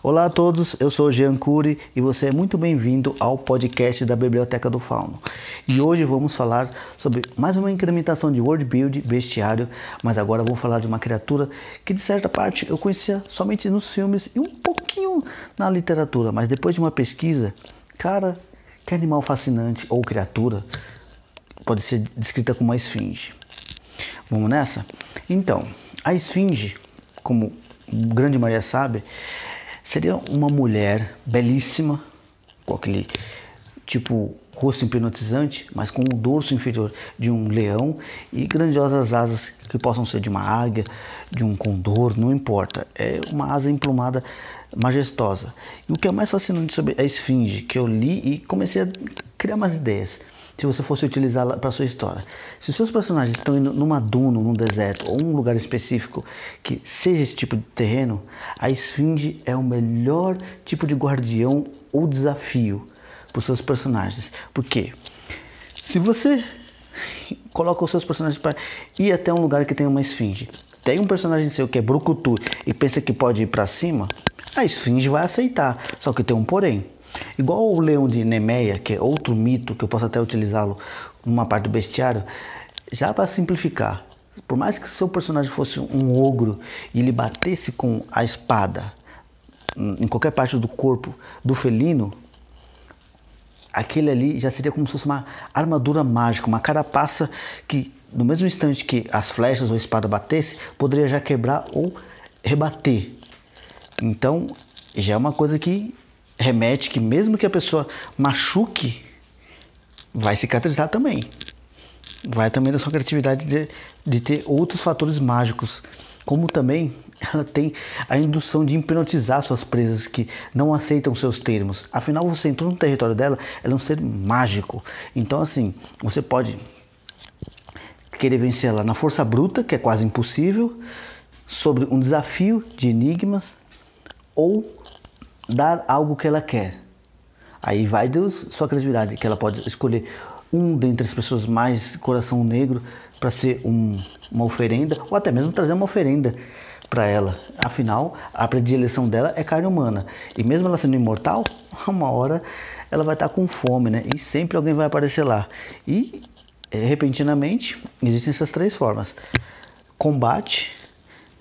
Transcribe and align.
Olá 0.00 0.26
a 0.26 0.30
todos, 0.30 0.76
eu 0.78 0.92
sou 0.92 1.10
Jean 1.10 1.36
Cury 1.36 1.76
e 1.94 2.00
você 2.00 2.26
é 2.26 2.32
muito 2.32 2.56
bem-vindo 2.56 3.16
ao 3.18 3.36
podcast 3.36 4.04
da 4.04 4.14
Biblioteca 4.14 4.70
do 4.70 4.78
Fauno. 4.78 5.20
E 5.66 5.80
hoje 5.80 6.04
vamos 6.04 6.36
falar 6.36 6.70
sobre 6.96 7.20
mais 7.36 7.56
uma 7.56 7.68
incrementação 7.68 8.30
de 8.30 8.40
word 8.40 8.64
build 8.64 9.00
bestiário, 9.00 9.68
mas 10.00 10.16
agora 10.16 10.44
vou 10.44 10.54
falar 10.54 10.78
de 10.78 10.86
uma 10.86 11.00
criatura 11.00 11.50
que 11.84 11.92
de 11.92 12.00
certa 12.00 12.28
parte 12.28 12.64
eu 12.70 12.78
conhecia 12.78 13.24
somente 13.28 13.68
nos 13.68 13.92
filmes 13.92 14.30
e 14.36 14.38
um 14.38 14.46
pouquinho 14.46 15.24
na 15.58 15.68
literatura, 15.68 16.30
mas 16.30 16.46
depois 16.46 16.76
de 16.76 16.80
uma 16.80 16.92
pesquisa, 16.92 17.52
cara, 17.98 18.38
que 18.86 18.94
animal 18.94 19.20
fascinante 19.20 19.84
ou 19.90 20.00
criatura 20.02 20.64
pode 21.64 21.82
ser 21.82 22.04
descrita 22.16 22.54
como 22.54 22.70
uma 22.70 22.76
esfinge. 22.76 23.34
Vamos 24.30 24.48
nessa? 24.48 24.86
Então, 25.28 25.66
a 26.04 26.14
esfinge, 26.14 26.76
como 27.20 27.52
grande 27.92 28.38
maioria 28.38 28.62
sabe, 28.62 29.02
seria 29.88 30.16
uma 30.16 30.48
mulher 30.48 31.14
belíssima, 31.24 31.98
com 32.66 32.74
aquele 32.74 33.08
tipo 33.86 34.36
rosto 34.54 34.84
hipnotizante, 34.84 35.66
mas 35.74 35.90
com 35.90 36.02
o 36.02 36.14
dorso 36.14 36.52
inferior 36.52 36.92
de 37.18 37.30
um 37.30 37.48
leão 37.48 37.96
e 38.30 38.46
grandiosas 38.46 39.14
asas 39.14 39.50
que 39.66 39.78
possam 39.78 40.04
ser 40.04 40.20
de 40.20 40.28
uma 40.28 40.42
águia, 40.42 40.84
de 41.30 41.42
um 41.42 41.56
condor, 41.56 42.20
não 42.20 42.30
importa. 42.30 42.86
É 42.94 43.18
uma 43.32 43.50
asa 43.54 43.70
emplumada 43.70 44.22
majestosa. 44.76 45.54
E 45.88 45.92
o 45.92 45.96
que 45.96 46.06
é 46.06 46.12
mais 46.12 46.30
fascinante 46.30 46.74
sobre 46.74 46.94
a 46.98 47.02
esfinge, 47.02 47.62
que 47.62 47.78
eu 47.78 47.86
li 47.86 48.34
e 48.34 48.38
comecei 48.40 48.82
a 48.82 48.88
criar 49.38 49.54
umas 49.54 49.74
ideias 49.74 50.20
se 50.58 50.66
você 50.66 50.82
fosse 50.82 51.06
utilizá-la 51.06 51.56
para 51.56 51.70
sua 51.70 51.84
história. 51.84 52.24
Se 52.58 52.70
os 52.70 52.76
seus 52.76 52.90
personagens 52.90 53.38
estão 53.38 53.56
indo 53.56 53.72
numa 53.72 54.00
duna, 54.00 54.40
num 54.40 54.52
deserto 54.52 55.08
ou 55.08 55.22
um 55.22 55.36
lugar 55.36 55.54
específico 55.54 56.24
que 56.64 56.82
seja 56.84 57.22
esse 57.22 57.36
tipo 57.36 57.56
de 57.56 57.62
terreno, 57.76 58.20
a 58.58 58.68
esfinge 58.68 59.40
é 59.46 59.54
o 59.54 59.62
melhor 59.62 60.36
tipo 60.64 60.84
de 60.84 60.96
guardião 60.96 61.64
ou 61.92 62.08
desafio 62.08 62.88
para 63.32 63.38
os 63.38 63.44
seus 63.44 63.60
personagens. 63.60 64.32
Por 64.52 64.64
quê? 64.64 64.92
Se 65.84 66.00
você 66.00 66.42
coloca 67.54 67.84
os 67.84 67.90
seus 67.92 68.04
personagens 68.04 68.40
para 68.40 68.56
ir 68.98 69.12
até 69.12 69.32
um 69.32 69.40
lugar 69.40 69.64
que 69.64 69.76
tem 69.76 69.86
uma 69.86 70.00
esfinge, 70.00 70.50
tem 70.82 70.98
um 70.98 71.04
personagem 71.04 71.50
seu 71.50 71.68
que 71.68 71.78
é 71.78 71.82
brucutu 71.82 72.34
e 72.66 72.74
pensa 72.74 73.00
que 73.00 73.12
pode 73.12 73.44
ir 73.44 73.46
para 73.46 73.64
cima, 73.66 74.08
a 74.60 74.64
esfinge 74.64 75.08
vai 75.08 75.24
aceitar. 75.24 75.82
Só 75.98 76.12
que 76.12 76.22
tem 76.22 76.36
um 76.36 76.44
porém. 76.44 76.86
Igual 77.38 77.72
o 77.72 77.80
leão 77.80 78.08
de 78.08 78.24
Nemeia, 78.24 78.78
que 78.78 78.94
é 78.94 79.00
outro 79.00 79.34
mito 79.34 79.74
que 79.74 79.84
eu 79.84 79.88
posso 79.88 80.04
até 80.04 80.20
utilizá-lo 80.20 80.78
numa 81.24 81.46
parte 81.46 81.64
do 81.64 81.70
bestiário, 81.70 82.22
já 82.92 83.12
para 83.12 83.26
simplificar, 83.26 84.04
por 84.46 84.56
mais 84.56 84.78
que 84.78 84.88
seu 84.88 85.08
personagem 85.08 85.50
fosse 85.50 85.80
um 85.80 86.20
ogro 86.20 86.60
e 86.94 87.00
ele 87.00 87.12
batesse 87.12 87.72
com 87.72 88.02
a 88.10 88.24
espada 88.24 88.92
em 89.76 90.06
qualquer 90.06 90.32
parte 90.32 90.56
do 90.56 90.66
corpo 90.66 91.14
do 91.44 91.54
felino, 91.54 92.12
aquele 93.72 94.10
ali 94.10 94.38
já 94.40 94.50
seria 94.50 94.72
como 94.72 94.86
se 94.86 94.92
fosse 94.92 95.06
uma 95.06 95.24
armadura 95.54 96.02
mágica, 96.02 96.46
uma 96.46 96.60
carapaça 96.60 97.30
que 97.66 97.92
no 98.12 98.24
mesmo 98.24 98.46
instante 98.46 98.84
que 98.84 99.06
as 99.12 99.30
flechas 99.30 99.68
ou 99.68 99.74
a 99.74 99.76
espada 99.76 100.08
batesse, 100.08 100.56
poderia 100.76 101.06
já 101.06 101.20
quebrar 101.20 101.66
ou 101.72 101.94
rebater. 102.42 103.17
Então, 104.02 104.48
já 104.94 105.14
é 105.14 105.16
uma 105.16 105.32
coisa 105.32 105.58
que 105.58 105.94
remete 106.38 106.90
que 106.90 107.00
mesmo 107.00 107.36
que 107.36 107.46
a 107.46 107.50
pessoa 107.50 107.86
machuque, 108.16 109.04
vai 110.14 110.36
cicatrizar 110.36 110.88
também. 110.88 111.24
Vai 112.28 112.50
também 112.50 112.72
da 112.72 112.78
sua 112.78 112.92
criatividade 112.92 113.44
de, 113.44 113.68
de 114.06 114.20
ter 114.20 114.42
outros 114.46 114.80
fatores 114.80 115.18
mágicos, 115.18 115.82
como 116.24 116.46
também 116.46 116.94
ela 117.20 117.44
tem 117.44 117.72
a 118.08 118.16
indução 118.16 118.64
de 118.64 118.76
hipnotizar 118.76 119.42
suas 119.42 119.64
presas 119.64 120.06
que 120.06 120.28
não 120.54 120.72
aceitam 120.72 121.14
seus 121.14 121.38
termos. 121.38 121.86
Afinal, 121.92 122.28
você 122.28 122.48
entrou 122.48 122.70
no 122.70 122.76
território 122.76 123.14
dela, 123.14 123.38
ela 123.62 123.72
é 123.72 123.76
um 123.76 123.80
ser 123.80 124.00
mágico. 124.00 124.84
Então, 125.14 125.40
assim, 125.40 125.74
você 126.00 126.22
pode 126.22 126.56
querer 128.18 128.38
vencer 128.38 128.70
ela 128.70 128.84
na 128.84 128.94
força 128.94 129.24
bruta, 129.24 129.62
que 129.64 129.74
é 129.74 129.78
quase 129.78 130.04
impossível, 130.04 130.80
sobre 131.46 131.86
um 131.90 131.98
desafio 131.98 132.64
de 132.76 132.88
enigmas, 132.88 133.56
ou 134.38 134.64
dar 135.48 135.84
algo 135.88 136.14
que 136.14 136.28
ela 136.28 136.40
quer. 136.40 136.78
Aí 137.60 137.88
vai 137.88 138.08
de 138.08 138.30
sua 138.30 138.68
criatividade, 138.68 139.16
que 139.16 139.26
ela 139.26 139.36
pode 139.36 139.66
escolher 139.66 140.08
um 140.52 140.76
dentre 140.76 141.04
as 141.04 141.12
pessoas 141.12 141.44
mais 141.44 141.96
coração 141.96 142.44
negro 142.44 142.80
para 143.18 143.30
ser 143.30 143.60
um, 143.64 144.00
uma 144.30 144.44
oferenda, 144.44 144.96
ou 145.10 145.16
até 145.16 145.32
mesmo 145.32 145.50
trazer 145.50 145.72
uma 145.72 145.84
oferenda 145.84 146.36
para 146.88 147.04
ela. 147.04 147.36
Afinal, 147.58 148.16
a 148.32 148.46
predileção 148.46 149.08
dela 149.08 149.32
é 149.34 149.42
carne 149.42 149.66
humana. 149.66 150.06
E 150.36 150.44
mesmo 150.44 150.68
ela 150.68 150.78
sendo 150.78 150.94
imortal, 150.94 151.42
uma 151.88 152.08
hora 152.08 152.40
ela 152.92 153.02
vai 153.02 153.16
estar 153.16 153.28
com 153.30 153.48
fome, 153.48 153.90
né? 153.90 154.04
E 154.14 154.18
sempre 154.20 154.56
alguém 154.56 154.72
vai 154.72 154.86
aparecer 154.86 155.24
lá. 155.24 155.48
E 155.86 156.22
é, 156.70 156.78
repentinamente 156.84 157.82
existem 158.00 158.30
essas 158.30 158.52
três 158.52 158.76
formas: 158.76 159.16
combate, 159.98 160.70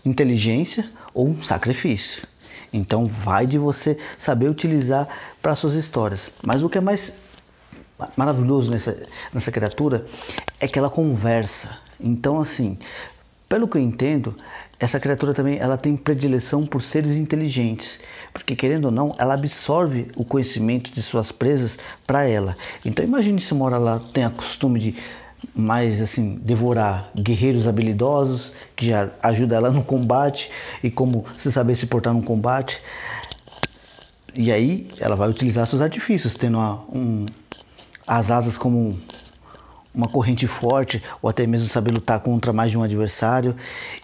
inteligência 0.03 0.90
ou 1.14 1.38
sacrifício. 1.44 2.24
Então 2.77 3.07
vai 3.23 3.45
de 3.45 3.57
você 3.57 3.97
saber 4.17 4.49
utilizar 4.49 5.07
para 5.41 5.55
suas 5.55 5.73
histórias. 5.73 6.33
Mas 6.43 6.63
o 6.63 6.69
que 6.69 6.77
é 6.77 6.81
mais 6.81 7.13
maravilhoso 8.15 8.69
nessa, 8.69 8.97
nessa 9.33 9.51
criatura 9.51 10.05
é 10.59 10.67
que 10.67 10.77
ela 10.77 10.89
conversa. 10.89 11.69
Então 11.99 12.39
assim, 12.39 12.77
pelo 13.49 13.67
que 13.67 13.77
eu 13.77 13.81
entendo, 13.81 14.35
essa 14.79 14.99
criatura 14.99 15.33
também 15.33 15.57
ela 15.57 15.77
tem 15.77 15.95
predileção 15.95 16.66
por 16.66 16.81
seres 16.81 17.16
inteligentes, 17.16 17.99
porque 18.31 18.55
querendo 18.55 18.85
ou 18.85 18.91
não, 18.91 19.16
ela 19.17 19.33
absorve 19.33 20.11
o 20.16 20.23
conhecimento 20.23 20.91
de 20.91 21.01
suas 21.01 21.31
presas 21.31 21.77
para 22.05 22.25
ela. 22.25 22.55
Então 22.85 23.03
imagine 23.03 23.41
se 23.41 23.53
uma 23.53 23.66
hora 23.66 23.75
ela 23.77 24.03
tem 24.13 24.23
a 24.23 24.29
costume 24.29 24.79
de 24.79 24.95
mais 25.55 26.01
assim 26.01 26.35
devorar 26.35 27.11
guerreiros 27.15 27.67
habilidosos 27.67 28.51
que 28.75 28.87
já 28.87 29.09
ajuda 29.21 29.55
ela 29.55 29.71
no 29.71 29.83
combate 29.83 30.51
e 30.83 30.89
como 30.89 31.25
se 31.37 31.51
saber 31.51 31.75
se 31.75 31.87
portar 31.87 32.13
no 32.13 32.21
combate. 32.21 32.81
E 34.33 34.51
aí 34.51 34.89
ela 34.99 35.15
vai 35.15 35.29
utilizar 35.29 35.65
seus 35.65 35.81
artifícios 35.81 36.35
tendo 36.35 36.57
uma, 36.57 36.83
um, 36.93 37.25
as 38.05 38.29
asas 38.29 38.57
como 38.57 38.97
uma 39.93 40.07
corrente 40.07 40.45
forte 40.45 41.01
ou 41.21 41.29
até 41.29 41.47
mesmo 41.47 41.67
saber 41.67 41.91
lutar 41.91 42.19
contra 42.19 42.53
mais 42.53 42.71
de 42.71 42.77
um 42.77 42.83
adversário. 42.83 43.55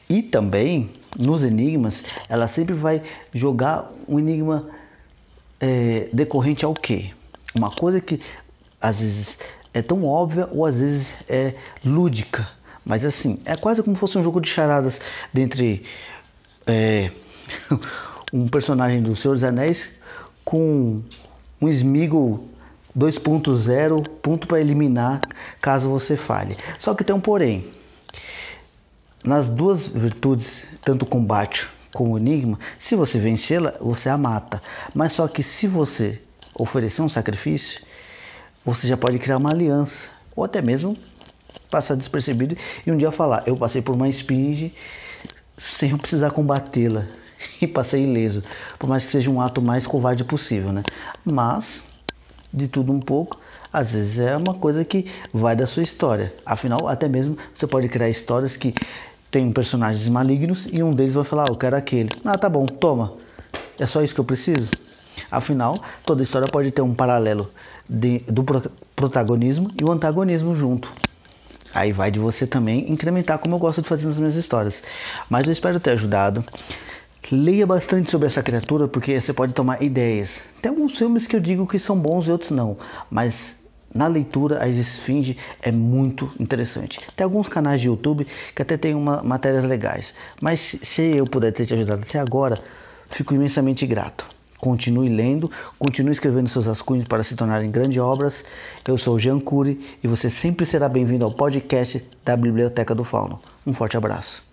E 0.10 0.22
também 0.22 0.90
nos 1.18 1.44
enigmas 1.44 2.04
ela 2.28 2.48
sempre 2.48 2.74
vai 2.74 3.02
jogar 3.34 3.92
um 4.08 4.20
enigma 4.20 4.70
é, 5.60 6.10
decorrente 6.12 6.66
ao 6.66 6.74
que 6.74 7.14
uma 7.54 7.70
coisa 7.70 8.02
que 8.02 8.20
às 8.82 9.00
vezes 9.00 9.38
é 9.74 9.82
tão 9.82 10.06
óbvia 10.06 10.48
ou 10.52 10.66
às 10.66 10.76
vezes 10.76 11.14
é 11.28 11.56
lúdica. 11.84 12.48
Mas 12.86 13.06
assim, 13.06 13.40
é 13.46 13.56
quase 13.56 13.82
como 13.82 13.96
se 13.96 14.00
fosse 14.00 14.18
um 14.18 14.24
jogo 14.24 14.42
de 14.42 14.50
charadas 14.50 15.00
dentre 15.34 15.84
é, 16.68 17.12
um 18.32 18.48
personagem 18.48 19.02
do 19.02 19.16
Senhor 19.16 19.34
dos 19.34 19.44
Anéis 19.44 19.94
com 20.44 21.02
um 21.62 21.70
Smeagol 21.70 22.48
2.0, 22.98 24.08
ponto 24.22 24.48
para 24.48 24.60
eliminar 24.60 25.22
caso 25.62 25.90
você 25.90 26.16
falhe. 26.16 26.58
Só 26.78 26.94
que 26.94 27.04
tem 27.04 27.16
um 27.16 27.22
porém. 27.22 27.72
Nas 29.24 29.48
duas 29.48 29.88
virtudes, 29.88 30.66
tanto 30.84 31.06
combate 31.06 31.68
como 31.94 32.18
enigma, 32.18 32.60
se 32.80 32.96
você 32.96 33.20
vencê-la, 33.20 33.76
você 33.80 34.10
a 34.10 34.18
mata. 34.18 34.62
Mas 34.94 35.14
só 35.14 35.28
que 35.28 35.42
se 35.42 35.66
você 35.68 36.22
oferecer 36.54 37.02
um 37.02 37.10
sacrifício, 37.10 37.82
você 38.66 38.88
já 38.88 38.96
pode 38.96 39.20
criar 39.20 39.38
uma 39.38 39.52
aliança, 39.52 40.08
ou 40.36 40.44
até 40.44 40.62
mesmo 40.62 40.98
passar 41.70 41.96
despercebido 41.96 42.56
e 42.86 42.92
um 42.92 42.98
dia 42.98 43.12
falar: 43.12 43.44
Eu 43.46 43.58
passei 43.58 43.82
por 43.82 43.94
uma 43.94 44.08
esfinge 44.08 44.74
sem 45.58 45.92
eu 45.92 45.98
precisar 45.98 46.32
combatê-la 46.32 47.06
e 47.62 47.68
passei 47.68 48.04
ileso, 48.04 48.44
por 48.80 48.88
mais 48.88 49.06
que 49.06 49.12
seja 49.12 49.30
um 49.30 49.42
ato 49.42 49.62
mais 49.62 49.86
covarde 49.86 50.24
possível, 50.24 50.72
né? 50.72 50.86
Mas, 51.26 51.84
de 52.54 52.68
tudo 52.68 52.92
um 52.92 53.00
pouco, 53.00 53.40
às 53.72 53.92
vezes 53.92 54.20
é 54.20 54.38
uma 54.38 54.54
coisa 54.54 54.86
que 54.86 55.06
vai 55.34 55.56
da 55.56 55.66
sua 55.66 55.84
história. 55.84 56.34
Afinal, 56.46 56.88
até 56.88 57.08
mesmo 57.08 57.38
você 57.54 57.66
pode 57.66 57.90
criar 57.90 58.10
histórias 58.10 58.56
que 58.56 58.76
tem 59.32 59.52
personagens 59.52 60.08
malignos 60.08 60.68
e 60.72 60.84
um 60.84 60.94
deles 60.94 61.16
vai 61.16 61.24
falar: 61.24 61.46
ah, 61.46 61.50
Eu 61.50 61.56
quero 61.56 61.76
aquele. 61.76 62.12
Ah, 62.24 62.38
tá 62.38 62.48
bom, 62.48 62.68
toma. 62.68 63.14
É 63.80 63.88
só 63.88 64.04
isso 64.04 64.14
que 64.14 64.20
eu 64.20 64.26
preciso? 64.26 64.83
Afinal, 65.32 65.82
toda 66.06 66.24
história 66.24 66.48
pode 66.48 66.72
ter 66.72 66.82
um 66.82 66.94
paralelo 66.94 67.52
de, 67.88 68.20
do 68.20 68.44
protagonismo 68.96 69.72
e 69.80 69.84
o 69.84 69.92
antagonismo 69.92 70.56
junto. 70.56 70.92
Aí 71.74 71.92
vai 71.92 72.12
de 72.12 72.20
você 72.20 72.46
também 72.46 72.92
incrementar 72.92 73.40
como 73.40 73.56
eu 73.56 73.60
gosto 73.60 73.82
de 73.82 73.88
fazer 73.88 74.06
nas 74.08 74.20
minhas 74.20 74.36
histórias. 74.36 74.84
Mas 75.30 75.46
eu 75.46 75.52
espero 75.52 75.80
ter 75.80 75.92
ajudado. 75.92 76.46
Leia 77.32 77.66
bastante 77.66 78.12
sobre 78.12 78.28
essa 78.28 78.44
criatura 78.44 78.88
porque 78.88 79.20
você 79.20 79.34
pode 79.34 79.54
tomar 79.54 79.82
ideias. 79.82 80.42
Tem 80.62 80.70
alguns 80.70 80.98
filmes 80.98 81.26
que 81.26 81.36
eu 81.36 81.40
digo 81.40 81.66
que 81.66 81.80
são 81.80 81.98
bons 81.98 82.28
e 82.28 82.32
outros 82.32 82.52
não, 82.52 82.78
mas 83.10 83.56
na 83.94 84.08
leitura 84.08 84.62
a 84.62 84.68
esfinge 84.68 85.38
é 85.62 85.72
muito 85.72 86.32
interessante. 86.40 87.00
Tem 87.16 87.24
alguns 87.24 87.48
canais 87.48 87.80
de 87.80 87.88
YouTube 87.88 88.28
que 88.54 88.62
até 88.62 88.78
tem 88.78 88.94
uma, 88.94 89.24
matérias 89.24 89.64
legais, 89.64 90.14
mas 90.42 90.78
se 90.84 91.02
eu 91.16 91.26
puder 91.26 91.52
ter 91.54 91.66
te 91.66 91.74
ajudado 91.74 92.04
até 92.08 92.20
agora, 92.20 92.60
fico 93.10 93.34
imensamente 93.34 93.86
grato. 93.88 94.26
Continue 94.64 95.10
lendo, 95.10 95.52
continue 95.78 96.14
escrevendo 96.14 96.48
seus 96.48 96.68
rascunhos 96.68 97.06
para 97.06 97.22
se 97.22 97.36
tornarem 97.36 97.70
grandes 97.70 97.98
obras. 97.98 98.46
Eu 98.88 98.98
sou 98.98 99.20
Jean 99.20 99.38
Cury 99.38 99.98
e 100.02 100.08
você 100.08 100.30
sempre 100.30 100.66
será 100.66 100.88
bem-vindo 100.88 101.26
ao 101.26 101.34
podcast 101.34 102.02
da 102.24 102.38
Biblioteca 102.38 102.96
do 102.96 103.04
Fauno. 103.04 103.42
Um 103.68 103.74
forte 103.74 103.98
abraço. 103.98 104.53